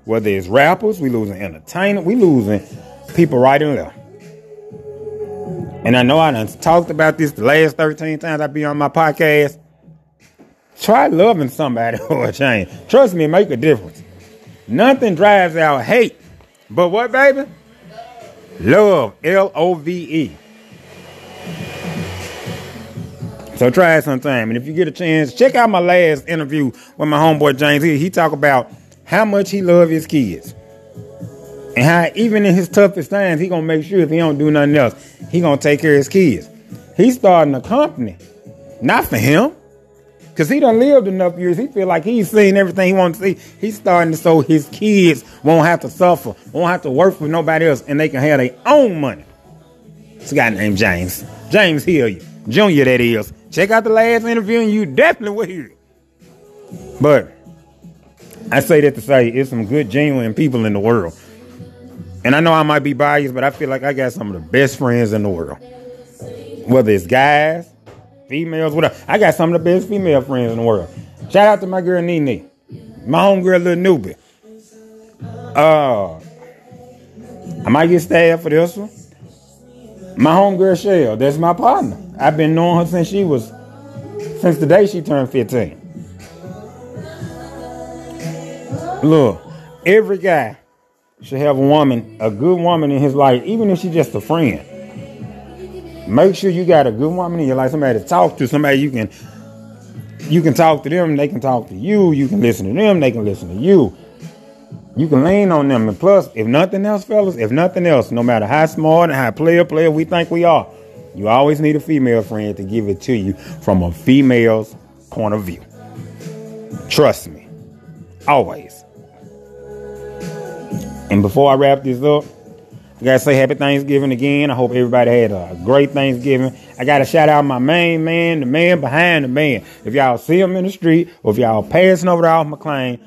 whether 0.05 0.29
it's 0.29 0.47
rappers, 0.47 0.99
we 0.99 1.09
losing 1.09 1.41
entertainers, 1.41 2.05
we 2.05 2.15
losing 2.15 2.61
people 3.15 3.39
right 3.39 3.61
and 3.61 3.75
left. 3.75 3.97
And 5.83 5.97
I 5.97 6.03
know 6.03 6.19
I 6.19 6.31
done 6.31 6.47
talked 6.47 6.91
about 6.91 7.17
this 7.17 7.31
the 7.31 7.43
last 7.43 7.75
13 7.75 8.19
times 8.19 8.39
I 8.39 8.47
be 8.47 8.63
on 8.65 8.77
my 8.77 8.89
podcast. 8.89 9.57
Try 10.79 11.07
loving 11.07 11.49
somebody 11.49 11.97
for 12.07 12.25
a 12.25 12.31
change. 12.31 12.69
Trust 12.87 13.15
me, 13.15 13.27
make 13.27 13.49
a 13.49 13.57
difference. 13.57 14.03
Nothing 14.67 15.15
drives 15.15 15.55
out 15.55 15.83
hate. 15.83 16.20
But 16.71 16.87
what, 16.89 17.11
baby? 17.11 17.49
Love. 18.61 19.13
L 19.23 19.51
O 19.53 19.73
V 19.75 20.23
E. 20.23 20.37
So 23.57 23.69
try 23.69 23.97
it 23.97 24.03
sometime. 24.03 24.49
And 24.49 24.57
if 24.57 24.65
you 24.65 24.73
get 24.73 24.87
a 24.87 24.91
chance, 24.91 25.33
check 25.33 25.53
out 25.53 25.69
my 25.69 25.79
last 25.79 26.27
interview 26.27 26.65
with 26.97 27.09
my 27.09 27.17
homeboy 27.17 27.57
James. 27.57 27.83
He, 27.83 27.97
he 27.97 28.09
talk 28.09 28.31
about 28.31 28.71
how 29.03 29.25
much 29.25 29.51
he 29.51 29.61
love 29.61 29.89
his 29.89 30.07
kids. 30.07 30.55
And 31.75 31.85
how 31.85 32.07
even 32.15 32.45
in 32.45 32.55
his 32.55 32.69
toughest 32.69 33.11
times, 33.11 33.39
he 33.39 33.49
gonna 33.49 33.61
make 33.61 33.85
sure 33.85 33.99
if 33.99 34.09
he 34.09 34.17
don't 34.17 34.37
do 34.37 34.49
nothing 34.49 34.75
else, 34.75 34.95
he 35.29 35.41
gonna 35.41 35.61
take 35.61 35.81
care 35.81 35.91
of 35.91 35.97
his 35.97 36.09
kids. 36.09 36.49
He's 36.97 37.15
starting 37.15 37.53
a 37.53 37.61
company. 37.61 38.17
Not 38.81 39.05
for 39.05 39.17
him. 39.17 39.51
Cause 40.35 40.49
he 40.49 40.59
done 40.59 40.79
lived 40.79 41.07
enough 41.07 41.37
years. 41.37 41.57
He 41.57 41.67
feel 41.67 41.87
like 41.87 42.03
he's 42.03 42.31
seen 42.31 42.55
everything 42.55 42.87
he 42.87 42.93
wants 42.93 43.19
to 43.19 43.35
see. 43.35 43.41
He's 43.59 43.75
starting 43.75 44.11
to 44.11 44.17
so 44.17 44.39
his 44.39 44.67
kids 44.69 45.23
won't 45.43 45.67
have 45.67 45.81
to 45.81 45.89
suffer, 45.89 46.35
won't 46.53 46.71
have 46.71 46.81
to 46.83 46.89
work 46.89 47.17
for 47.17 47.27
nobody 47.27 47.65
else, 47.65 47.83
and 47.83 47.99
they 47.99 48.09
can 48.09 48.21
have 48.21 48.39
their 48.39 48.55
own 48.65 49.01
money. 49.01 49.25
It's 50.15 50.31
a 50.31 50.35
guy 50.35 50.49
named 50.49 50.77
James. 50.77 51.25
James 51.49 51.83
Hilliard. 51.83 52.25
Junior, 52.47 52.85
that 52.85 53.01
is. 53.01 53.33
Check 53.51 53.69
out 53.71 53.83
the 53.83 53.89
last 53.89 54.23
interview 54.23 54.61
and 54.61 54.71
you 54.71 54.85
definitely 54.85 55.35
will 55.35 55.45
hear 55.45 55.65
it. 55.65 55.77
But 57.01 57.31
I 58.51 58.61
say 58.61 58.81
that 58.81 58.95
to 58.95 59.01
say 59.01 59.29
it's 59.29 59.49
some 59.49 59.65
good, 59.65 59.89
genuine 59.89 60.33
people 60.33 60.65
in 60.65 60.73
the 60.73 60.79
world. 60.79 61.17
And 62.23 62.35
I 62.35 62.39
know 62.39 62.53
I 62.53 62.63
might 62.63 62.79
be 62.79 62.93
biased, 62.93 63.33
but 63.33 63.43
I 63.43 63.49
feel 63.49 63.69
like 63.69 63.83
I 63.83 63.93
got 63.93 64.13
some 64.13 64.33
of 64.33 64.41
the 64.41 64.47
best 64.47 64.77
friends 64.77 65.11
in 65.11 65.23
the 65.23 65.29
world. 65.29 65.57
Whether 66.67 66.91
it's 66.91 67.07
guys, 67.07 67.67
females, 68.31 68.73
whatever. 68.73 68.95
I 69.09 69.17
got 69.17 69.35
some 69.35 69.53
of 69.53 69.61
the 69.61 69.63
best 69.63 69.89
female 69.89 70.21
friends 70.21 70.53
in 70.53 70.57
the 70.57 70.63
world. 70.63 70.89
Shout 71.29 71.47
out 71.47 71.59
to 71.61 71.67
my 71.67 71.81
girl 71.81 72.01
Nene. 72.01 72.49
My 73.05 73.19
homegirl 73.19 73.61
Little 73.61 73.83
Newbie. 73.83 74.15
Uh 75.53 76.17
I 77.65 77.69
might 77.69 77.87
get 77.87 77.99
stabbed 77.99 78.41
for 78.41 78.49
this 78.49 78.77
one. 78.77 78.89
My 80.15 80.33
homegirl 80.33 80.81
Shell, 80.81 81.17
that's 81.17 81.37
my 81.37 81.53
partner. 81.53 81.97
I've 82.17 82.37
been 82.37 82.55
knowing 82.55 82.85
her 82.85 82.89
since 82.89 83.09
she 83.09 83.25
was 83.25 83.51
since 84.39 84.57
the 84.57 84.65
day 84.65 84.87
she 84.87 85.01
turned 85.01 85.29
15. 85.29 85.77
Look, 89.03 89.41
every 89.85 90.17
guy 90.19 90.57
should 91.21 91.39
have 91.39 91.57
a 91.57 91.61
woman, 91.61 92.17
a 92.21 92.31
good 92.31 92.59
woman 92.59 92.91
in 92.91 93.01
his 93.01 93.13
life, 93.13 93.43
even 93.43 93.69
if 93.69 93.79
she's 93.79 93.93
just 93.93 94.15
a 94.15 94.21
friend. 94.21 94.65
Make 96.07 96.35
sure 96.35 96.49
you 96.49 96.65
got 96.65 96.87
a 96.87 96.91
good 96.91 97.11
woman 97.11 97.39
in 97.39 97.47
your 97.47 97.55
life, 97.55 97.71
somebody 97.71 97.99
to 97.99 98.05
talk 98.05 98.37
to, 98.37 98.47
somebody 98.47 98.79
you 98.79 98.91
can 98.91 99.09
you 100.29 100.41
can 100.41 100.53
talk 100.53 100.83
to 100.83 100.89
them, 100.89 101.15
they 101.15 101.27
can 101.27 101.41
talk 101.41 101.67
to 101.67 101.75
you, 101.75 102.11
you 102.11 102.27
can 102.27 102.41
listen 102.41 102.67
to 102.67 102.73
them, 102.73 102.99
they 102.99 103.11
can 103.11 103.25
listen 103.25 103.49
to 103.49 103.55
you. 103.55 103.95
You 104.95 105.07
can 105.07 105.23
lean 105.23 105.51
on 105.51 105.67
them. 105.69 105.87
And 105.87 105.97
plus, 105.97 106.29
if 106.35 106.47
nothing 106.47 106.85
else, 106.85 107.03
fellas, 107.05 107.37
if 107.37 107.49
nothing 107.49 107.85
else, 107.85 108.11
no 108.11 108.23
matter 108.23 108.45
how 108.45 108.65
smart 108.65 109.09
and 109.09 109.17
how 109.17 109.31
player 109.31 109.63
player 109.63 109.89
we 109.89 110.03
think 110.03 110.29
we 110.29 110.43
are, 110.43 110.67
you 111.15 111.27
always 111.27 111.59
need 111.59 111.75
a 111.75 111.79
female 111.79 112.21
friend 112.23 112.55
to 112.57 112.63
give 112.63 112.87
it 112.87 113.01
to 113.01 113.13
you 113.13 113.33
from 113.33 113.83
a 113.83 113.91
female's 113.91 114.75
point 115.09 115.33
of 115.33 115.43
view. 115.43 115.63
Trust 116.89 117.29
me. 117.29 117.47
Always. 118.27 118.83
And 121.09 121.21
before 121.21 121.51
I 121.51 121.55
wrap 121.55 121.83
this 121.83 122.01
up, 122.03 122.23
I 123.01 123.03
gotta 123.03 123.19
say 123.19 123.35
happy 123.35 123.55
Thanksgiving 123.55 124.11
again. 124.11 124.51
I 124.51 124.53
hope 124.53 124.71
everybody 124.71 125.09
had 125.09 125.31
a 125.31 125.59
great 125.65 125.89
Thanksgiving. 125.89 126.55
I 126.77 126.85
gotta 126.85 127.03
shout 127.03 127.29
out 127.29 127.43
my 127.43 127.57
main 127.57 128.03
man, 128.03 128.41
the 128.41 128.45
man 128.45 128.79
behind 128.79 129.25
the 129.25 129.27
man. 129.27 129.63
If 129.83 129.95
y'all 129.95 130.19
see 130.19 130.39
him 130.39 130.55
in 130.55 130.65
the 130.65 130.71
street, 130.71 131.09
or 131.23 131.31
if 131.31 131.39
y'all 131.39 131.63
passing 131.63 132.07
over 132.09 132.21
to 132.21 132.27
Alf 132.27 132.45
McLean, 132.45 132.99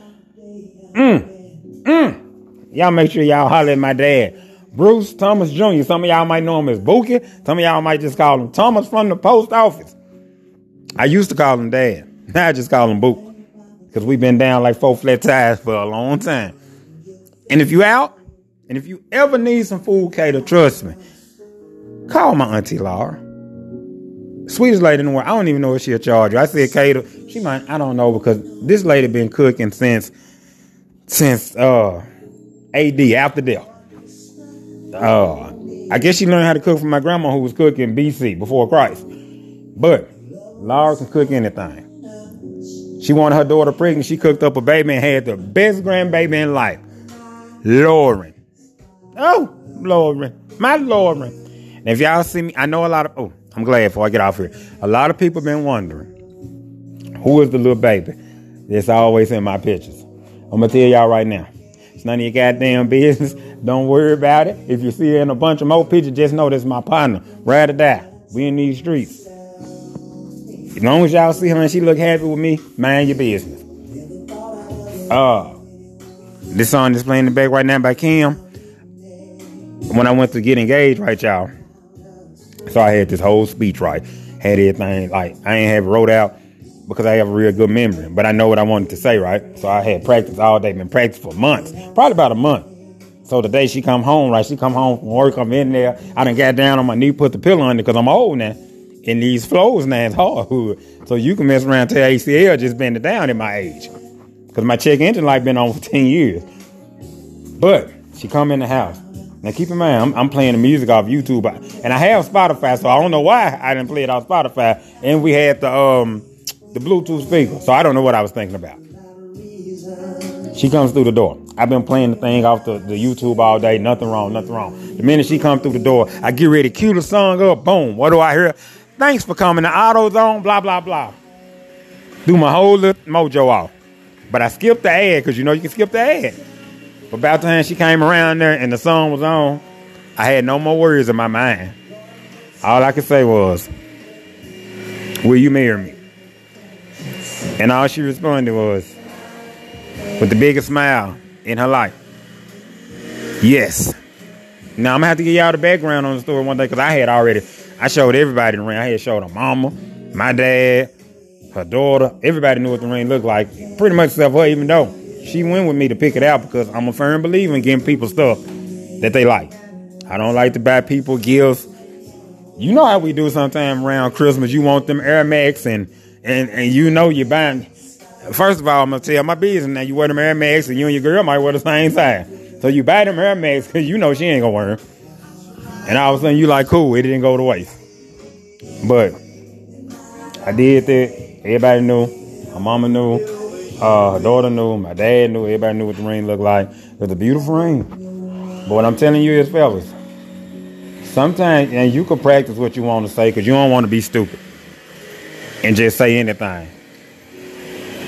mm, 0.95 1.83
mm, 1.85 2.77
y'all 2.77 2.91
make 2.91 3.13
sure 3.13 3.23
y'all 3.23 3.49
holler 3.49 3.71
at 3.71 3.79
my 3.79 3.93
dad. 3.93 4.43
Bruce 4.73 5.15
Thomas 5.15 5.53
Jr. 5.53 5.85
Some 5.85 6.03
of 6.03 6.11
y'all 6.11 6.25
might 6.25 6.43
know 6.43 6.59
him 6.59 6.69
as 6.71 6.81
Bookie. 6.81 7.21
Some 7.47 7.59
of 7.59 7.63
y'all 7.63 7.81
might 7.81 8.01
just 8.01 8.19
call 8.19 8.41
him 8.41 8.51
Thomas 8.51 8.89
from 8.89 9.09
the 9.09 9.17
post 9.17 9.53
office. 9.53 9.95
I 10.97 11.05
used 11.05 11.31
to 11.31 11.37
call 11.37 11.59
him 11.59 11.71
Dad. 11.71 12.11
Now 12.35 12.49
I 12.49 12.53
just 12.53 12.69
call 12.69 12.91
him 12.91 12.99
Book. 12.99 13.21
Because 13.87 14.05
we've 14.05 14.19
been 14.19 14.39
down 14.39 14.65
like 14.65 14.77
four 14.77 14.97
flat 14.97 15.23
tires 15.23 15.61
for 15.61 15.75
a 15.75 15.85
long 15.85 16.19
time. 16.19 16.59
And 17.49 17.63
if 17.63 17.71
you 17.71 17.85
out, 17.85 18.19
and 18.69 18.79
if 18.79 18.87
you 18.87 19.05
ever 19.13 19.39
need 19.39 19.67
some 19.67 19.81
food 19.81 20.13
cater, 20.13 20.41
trust 20.41 20.85
me, 20.85 20.95
Call 22.09 22.35
my 22.35 22.59
auntie 22.59 22.79
Laura. 22.79 23.21
Sweetest 24.47 24.83
lady 24.83 25.01
in 25.01 25.07
the 25.07 25.13
world. 25.13 25.27
I 25.27 25.31
don't 25.31 25.49
even 25.49 25.63
know 25.63 25.75
if 25.75 25.83
she'll 25.83 25.99
charge 25.99 26.33
you. 26.33 26.39
I 26.39 26.45
said, 26.45 26.71
Kata, 26.71 27.31
she 27.31 27.41
might, 27.41 27.69
I 27.69 27.79
don't 27.79 27.97
know, 27.97 28.13
because 28.13 28.41
this 28.67 28.85
lady 28.85 29.07
been 29.07 29.31
cooking 29.31 29.71
since, 29.71 30.11
since, 31.07 31.57
uh, 31.57 32.05
AD, 32.75 33.01
after 33.01 33.41
death. 33.41 33.67
Uh, 34.95 35.53
I 35.91 35.99
guess 35.99 36.17
she 36.17 36.27
learned 36.27 36.45
how 36.47 36.53
to 36.53 36.61
cook 36.61 36.79
from 36.79 36.91
my 36.91 37.01
grandma 37.01 37.33
who 37.33 37.39
was 37.39 37.55
cooking 37.55 37.97
BC, 37.97 38.39
before 38.39 38.69
Christ. 38.69 39.07
But, 39.77 40.11
Laura 40.57 40.97
can 40.97 41.07
cook 41.07 41.31
anything. 41.31 43.01
She 43.03 43.13
wanted 43.15 43.37
her 43.37 43.45
daughter 43.45 43.73
pregnant. 43.73 44.07
She 44.07 44.19
cooked 44.19 44.43
up 44.43 44.57
a 44.57 44.61
baby 44.61 44.95
and 44.95 45.03
had 45.05 45.25
the 45.25 45.37
best 45.37 45.83
grandbaby 45.83 46.35
in 46.35 46.55
life. 46.55 46.81
Lauren. 47.65 48.34
Oh, 49.17 49.55
Lauren. 49.81 50.41
My 50.59 50.77
Lauren. 50.77 51.33
And 51.77 51.89
if 51.89 52.01
y'all 52.01 52.23
see 52.25 52.43
me, 52.43 52.55
I 52.57 52.67
know 52.67 52.87
a 52.87 52.89
lot 52.89 53.07
of, 53.07 53.13
oh, 53.19 53.33
I'm 53.57 53.65
glad 53.65 53.89
before 53.89 54.07
I 54.07 54.11
get 54.11 54.21
off 54.21 54.37
here. 54.37 54.53
A 54.83 54.87
lot 54.87 55.11
of 55.11 55.19
people 55.19 55.41
been 55.43 55.65
wondering 55.65 56.11
who 57.23 57.41
is 57.43 57.51
the 57.51 57.59
little 57.59 57.75
baby 57.75 58.13
that's 58.69 58.89
always 58.89 59.31
in 59.31 59.45
my 59.45 59.59
pictures. 59.59 60.03
I'm 60.53 60.61
gonna 60.61 60.69
tell 60.69 60.81
y'all 60.81 61.09
right 61.09 61.27
now. 61.27 61.47
It's 61.95 62.05
none 62.05 62.21
of 62.21 62.23
your 62.23 62.33
goddamn 62.33 62.89
business. 62.91 63.35
Don't 63.65 63.87
worry 63.89 64.13
about 64.13 64.47
it. 64.47 64.57
If 64.69 64.83
you 64.83 64.91
see 64.91 65.11
her 65.13 65.19
in 65.19 65.31
a 65.31 65.35
bunch 65.35 65.63
of 65.63 65.69
more 65.69 65.87
pictures, 65.87 66.13
just 66.13 66.35
know 66.35 66.49
that's 66.51 66.65
my 66.65 66.81
partner. 66.81 67.23
Ride 67.41 67.71
or 67.71 67.75
die. 67.75 68.11
We 68.35 68.47
in 68.47 68.57
these 68.57 68.79
streets. 68.79 69.27
As 69.27 70.83
long 70.83 71.05
as 71.05 71.13
y'all 71.13 71.33
see 71.33 71.49
her 71.49 71.61
and 71.61 71.71
she 71.71 71.81
look 71.81 71.97
happy 71.99 72.25
with 72.25 72.39
me, 72.39 72.59
mind 72.77 73.09
your 73.09 73.17
business. 73.17 73.63
Uh, 75.11 75.55
this 76.43 76.71
song 76.71 76.95
is 76.95 77.05
playing 77.05 77.21
in 77.21 77.25
the 77.27 77.31
back 77.31 77.51
right 77.51 77.65
now 77.65 77.79
by 77.79 77.95
Kim. 77.95 78.44
When 79.95 80.09
I 80.09 80.11
went 80.11 80.33
to 80.33 80.41
get 80.41 80.59
engaged, 80.59 80.99
right, 80.99 81.23
y'all. 81.23 81.51
So 82.71 82.81
I 82.81 82.91
had 82.91 83.09
this 83.09 83.21
whole 83.21 83.47
speech 83.47 83.81
right. 83.81 84.03
Had 84.41 84.59
everything 84.59 85.11
like 85.11 85.37
I 85.47 85.55
ain't 85.55 85.71
have 85.71 85.85
it 85.85 85.89
wrote 85.89 86.11
out 86.11 86.35
because 86.89 87.07
I 87.07 87.13
have 87.13 87.29
a 87.29 87.31
real 87.31 87.53
good 87.53 87.71
memory, 87.71 88.09
but 88.09 88.27
I 88.27 88.33
know 88.33 88.49
what 88.49 88.59
I 88.59 88.65
wanted 88.65 88.91
to 88.91 88.97
say, 88.97 89.19
right? 89.19 89.57
So 89.57 89.69
I 89.69 89.83
had 89.83 90.05
practice 90.05 90.41
all 90.41 90.59
day, 90.59 90.73
been 90.73 90.89
practice 90.89 91.19
for 91.19 91.33
months, 91.35 91.71
probably 91.95 92.11
about 92.11 92.33
a 92.33 92.35
month. 92.35 92.67
So 93.25 93.41
the 93.41 93.49
day 93.49 93.69
she 93.69 93.83
come 93.83 94.03
home, 94.03 94.33
right? 94.33 94.45
She 94.45 94.57
come 94.57 94.73
home 94.73 94.99
from 94.99 95.09
work, 95.09 95.37
I'm 95.37 95.53
in 95.53 95.71
there. 95.71 95.97
I 96.17 96.25
done 96.25 96.35
got 96.35 96.57
down 96.57 96.81
on 96.81 96.87
my 96.87 96.97
knee, 96.97 97.13
put 97.13 97.31
the 97.31 97.39
pillow 97.39 97.63
under 97.63 97.83
because 97.83 97.97
I'm 97.97 98.09
old 98.09 98.39
now. 98.39 98.57
And 99.07 99.23
these 99.23 99.47
flows 99.47 99.87
now 99.87 100.07
is 100.07 100.15
hardwood. 100.15 100.83
So 101.07 101.15
you 101.15 101.37
can 101.37 101.47
mess 101.47 101.65
around 101.65 101.89
till 101.89 101.99
ACL 101.99 102.59
just 102.59 102.77
bend 102.77 102.97
it 102.97 103.03
down 103.03 103.31
at 103.31 103.37
my 103.37 103.59
age. 103.59 103.89
Because 104.49 104.65
my 104.65 104.77
check 104.77 104.99
engine 104.99 105.25
light 105.25 105.45
been 105.45 105.57
on 105.57 105.73
for 105.73 105.81
10 105.81 106.07
years. 106.07 106.43
But 107.61 107.91
she 108.17 108.27
come 108.27 108.51
in 108.51 108.59
the 108.59 108.67
house. 108.67 108.99
Now 109.45 109.53
keep 109.53 109.69
in 109.69 109.77
mind, 109.77 110.03
I'm, 110.03 110.15
I'm, 110.15 110.31
playing 110.31 110.53
the 110.53 110.59
music 110.59 110.89
off 110.89 111.05
YouTube, 111.05 111.45
and 111.85 111.93
I 111.93 111.99
have 111.99 112.27
Spotify, 112.27 112.81
so 112.81 112.89
I 112.89 112.99
don't 112.99 113.11
know 113.11 113.21
why 113.21 113.59
I 113.61 113.75
didn't 113.75 113.89
play 113.89 114.03
it 114.03 114.09
off 114.09 114.27
Spotify. 114.27 114.83
And 115.03 115.23
we 115.23 115.33
had 115.33 115.61
the 115.61 115.71
um 115.71 116.25
the 116.73 116.81
Bluetooth 116.81 117.27
speaker, 117.27 117.61
so 117.61 117.71
I 117.71 117.83
don't 117.83 117.95
know 117.95 118.01
what 118.01 118.15
I 118.15 118.23
was 118.23 118.31
thinking 118.31 118.55
about. 118.55 118.79
She 120.57 120.71
comes 120.71 120.93
through 120.93 121.05
the 121.05 121.13
door. 121.13 121.39
I've 121.59 121.69
been 121.69 121.83
playing 121.83 122.13
the 122.13 122.17
thing 122.17 122.47
off 122.47 122.65
the, 122.65 122.79
the 122.79 122.95
YouTube 122.95 123.39
all 123.39 123.61
day. 123.61 123.77
Nothing 123.77 124.09
wrong, 124.09 124.33
nothing 124.33 124.53
wrong. 124.53 124.97
The 124.97 125.03
minute 125.03 125.27
she 125.27 125.39
comes 125.39 125.61
through 125.61 125.73
the 125.73 125.79
door, 125.79 126.09
I 126.23 126.31
get 126.31 126.47
ready 126.47 126.71
to 126.71 126.75
cue 126.75 126.95
the 126.95 127.03
song 127.03 127.43
up. 127.43 127.65
Boom. 127.65 127.99
What 127.99 128.11
do 128.11 128.21
I 128.21 128.33
hear? 128.33 128.53
Thanks 128.97 129.27
for 129.27 129.35
coming 129.35 129.65
to 129.65 129.69
AutoZone. 129.69 130.43
Blah 130.43 130.63
blah 130.63 130.81
blah. 130.81 131.13
Do 132.25 132.39
my 132.39 132.51
whole 132.51 132.79
little 132.79 133.03
mojo 133.03 133.49
off, 133.49 133.71
but 134.33 134.41
I 134.41 134.49
skipped 134.49 134.85
the 134.85 134.91
ad 134.91 135.23
because 135.23 135.37
you 135.37 135.45
know 135.45 135.53
you 135.53 135.61
can 135.61 135.71
skip 135.71 135.91
the 135.91 136.01
ad. 136.01 136.54
But 137.15 137.19
about 137.21 137.43
the 137.43 137.47
time 137.47 137.63
she 137.63 137.77
came 137.77 138.03
around 138.03 138.41
there 138.41 138.59
and 138.59 138.73
the 138.73 138.77
song 138.77 139.13
was 139.13 139.23
on, 139.23 139.61
I 140.19 140.25
had 140.33 140.45
no 140.45 140.59
more 140.59 140.77
words 140.77 141.09
in 141.09 141.15
my 141.15 141.29
mind. 141.29 141.73
All 142.65 142.83
I 142.83 142.91
could 142.91 143.05
say 143.05 143.23
was, 143.23 143.71
Will 145.25 145.37
you 145.37 145.49
marry 145.49 145.81
me? 145.81 145.95
And 147.61 147.71
all 147.71 147.87
she 147.87 148.01
responded 148.01 148.53
was, 148.53 148.93
with 150.21 150.29
the 150.29 150.35
biggest 150.35 150.67
smile 150.67 151.17
in 151.45 151.59
her 151.59 151.69
life, 151.69 151.95
Yes. 153.45 153.95
Now 154.77 154.95
I'm 154.95 155.01
gonna 155.01 155.07
have 155.07 155.19
to 155.19 155.23
give 155.23 155.35
y'all 155.35 155.53
the 155.53 155.59
background 155.59 156.07
on 156.07 156.17
the 156.17 156.21
story 156.21 156.45
one 156.45 156.57
day 156.57 156.65
because 156.65 156.81
I 156.81 156.91
had 156.95 157.09
already, 157.09 157.43
I 157.81 157.87
showed 157.87 158.17
everybody 158.17 158.57
the 158.57 158.65
ring. 158.65 158.77
I 158.77 158.87
had 158.87 159.01
showed 159.01 159.23
her 159.23 159.29
mama, 159.29 159.71
my 160.13 160.33
dad, 160.33 160.91
her 161.55 161.65
daughter. 161.65 162.13
Everybody 162.25 162.59
knew 162.61 162.73
what 162.73 162.81
the 162.81 162.89
ring 162.89 163.09
looked 163.09 163.25
like, 163.25 163.79
pretty 163.79 163.95
much 163.95 164.11
except 164.11 164.35
her, 164.35 164.47
even 164.47 164.67
though 164.67 164.93
she 165.25 165.43
went 165.43 165.67
with 165.67 165.77
me 165.77 165.89
to 165.89 165.95
pick 165.95 166.17
it 166.17 166.23
out 166.23 166.43
because 166.43 166.69
I'm 166.71 166.89
a 166.89 166.93
firm 166.93 167.23
believer 167.23 167.55
in 167.55 167.63
giving 167.63 167.85
people 167.85 168.09
stuff 168.09 168.39
that 169.01 169.13
they 169.13 169.25
like. 169.25 169.53
I 170.09 170.19
don't 170.19 170.35
like 170.35 170.53
to 170.53 170.61
buy 170.61 170.81
people 170.81 171.19
gifts. 171.19 171.67
You 172.57 172.73
know 172.73 172.85
how 172.85 172.99
we 172.99 173.13
do 173.13 173.29
sometimes 173.31 173.83
around 173.83 174.13
Christmas. 174.13 174.53
You 174.53 174.63
want 174.63 174.87
them 174.87 175.01
Air 175.01 175.25
Max 175.25 175.67
and 175.67 175.93
and 176.23 176.49
and 176.51 176.73
you 176.73 176.91
know 176.91 177.09
you're 177.09 177.27
buying. 177.27 177.65
First 178.33 178.61
of 178.61 178.69
all, 178.69 178.83
I'm 178.83 178.91
gonna 178.91 179.01
tell 179.01 179.23
my 179.25 179.35
business 179.35 179.75
now. 179.75 179.81
You 179.81 179.95
wear 179.95 180.09
them 180.09 180.19
Air 180.19 180.35
Max 180.35 180.69
and 180.69 180.79
you 180.79 180.87
and 180.87 180.95
your 180.95 181.03
girl 181.03 181.23
might 181.23 181.39
wear 181.39 181.53
the 181.53 181.59
same 181.59 181.91
size. 181.91 182.61
So 182.61 182.69
you 182.69 182.83
buy 182.83 183.05
them 183.05 183.19
Air 183.19 183.35
Max 183.35 183.67
because 183.67 183.89
you 183.89 183.99
know 183.99 184.15
she 184.15 184.25
ain't 184.27 184.43
gonna 184.43 184.53
wear 184.53 184.77
them. 184.77 184.87
And 185.89 185.99
all 185.99 186.15
of 186.15 186.21
a 186.21 186.23
sudden 186.25 186.39
you 186.39 186.47
like 186.47 186.69
cool. 186.69 186.95
It 186.95 187.03
didn't 187.03 187.21
go 187.21 187.37
to 187.37 187.43
waste. 187.43 187.77
But 188.87 189.15
I 190.47 190.53
did 190.53 190.87
that. 190.87 191.41
Everybody 191.45 191.81
knew. 191.81 192.07
My 192.53 192.59
mama 192.61 192.89
knew. 192.89 193.34
Uh, 193.81 194.13
her 194.13 194.21
daughter 194.21 194.51
knew, 194.51 194.79
my 194.79 194.95
dad 194.95 195.31
knew, 195.31 195.45
everybody 195.45 195.79
knew 195.79 195.87
what 195.87 195.97
the 195.97 196.03
ring 196.03 196.27
looked 196.27 196.43
like. 196.43 196.71
It 196.71 197.01
was 197.01 197.11
a 197.11 197.17
beautiful 197.17 197.55
ring. 197.55 197.83
But 198.69 198.75
what 198.75 198.85
I'm 198.85 198.97
telling 198.97 199.23
you 199.23 199.33
is, 199.33 199.49
fellas, 199.49 199.93
sometimes, 201.05 201.73
and 201.73 201.93
you 201.93 202.05
can 202.05 202.19
practice 202.19 202.57
what 202.57 202.77
you 202.77 202.83
want 202.83 203.07
to 203.07 203.13
say 203.13 203.31
because 203.31 203.47
you 203.47 203.53
don't 203.53 203.71
want 203.71 203.85
to 203.85 203.91
be 203.91 204.01
stupid 204.01 204.39
and 205.63 205.77
just 205.77 205.97
say 205.97 206.19
anything. 206.19 206.69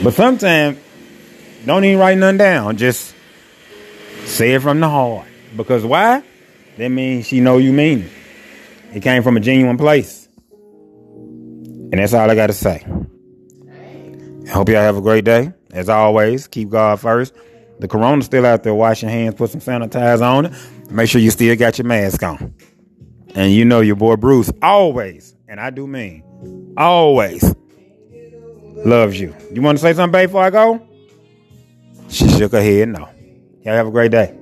But 0.03 0.15
sometimes, 0.15 0.79
don't 1.65 1.85
even 1.85 1.99
write 1.99 2.19
nothing 2.19 2.39
down. 2.39 2.77
Just 2.77 3.15
say 4.25 4.55
it 4.55 4.63
from 4.63 4.81
the 4.81 4.89
heart. 4.89 5.27
Because 5.57 5.85
why? 5.85 6.23
That 6.77 6.91
means 6.91 7.27
she 7.27 7.41
know 7.41 7.59
you 7.59 7.73
mean 7.73 8.03
it. 8.03 8.13
It 8.97 9.03
came 9.03 9.23
from 9.23 9.37
a 9.37 9.41
genuine 9.41 9.79
place. 9.79 10.29
And 10.39 11.95
that's 11.95 12.13
all 12.15 12.31
I 12.31 12.35
got 12.35 12.49
to 12.49 12.53
say. 12.53 12.87
I 14.47 14.51
hope 14.51 14.69
y'all 14.69 14.79
have 14.79 14.97
a 14.97 15.01
great 15.01 15.25
day. 15.25 15.53
As 15.73 15.89
always, 15.89 16.47
keep 16.47 16.71
God 16.71 17.01
first. 17.01 17.35
The 17.79 17.89
corona's 17.89 18.27
still 18.27 18.47
out 18.47 18.63
there. 18.63 18.75
Wash 18.75 19.03
your 19.03 19.11
hands, 19.11 19.35
put 19.35 19.51
some 19.51 19.61
sanitizer 19.61 20.23
on 20.23 20.47
it. 20.47 20.53
Make 20.91 21.11
sure 21.11 21.21
you 21.21 21.31
still 21.31 21.55
got 21.57 21.79
your 21.79 21.87
mask 21.87 22.23
on. 22.23 22.55
And 23.35 23.53
you 23.53 23.65
know 23.65 23.81
your 23.81 23.97
boy 23.97 24.17
Bruce 24.17 24.51
always, 24.63 25.35
and 25.47 25.61
I 25.61 25.71
do 25.71 25.87
mean 25.87 26.23
always, 26.77 27.55
loves 28.85 29.21
you. 29.21 29.35
You 29.53 29.63
want 29.63 29.79
to 29.79 29.83
say 29.83 29.93
something, 29.93 30.13
babe, 30.13 30.29
before 30.29 30.45
I 30.45 30.51
go? 30.51 30.87
She 32.09 32.29
shook 32.29 32.53
her 32.53 32.63
head 32.63 32.89
no. 32.89 33.09
Y'all 33.63 33.75
have 33.75 33.89
a 33.89 33.91
great 33.91 34.13
day. 34.13 34.35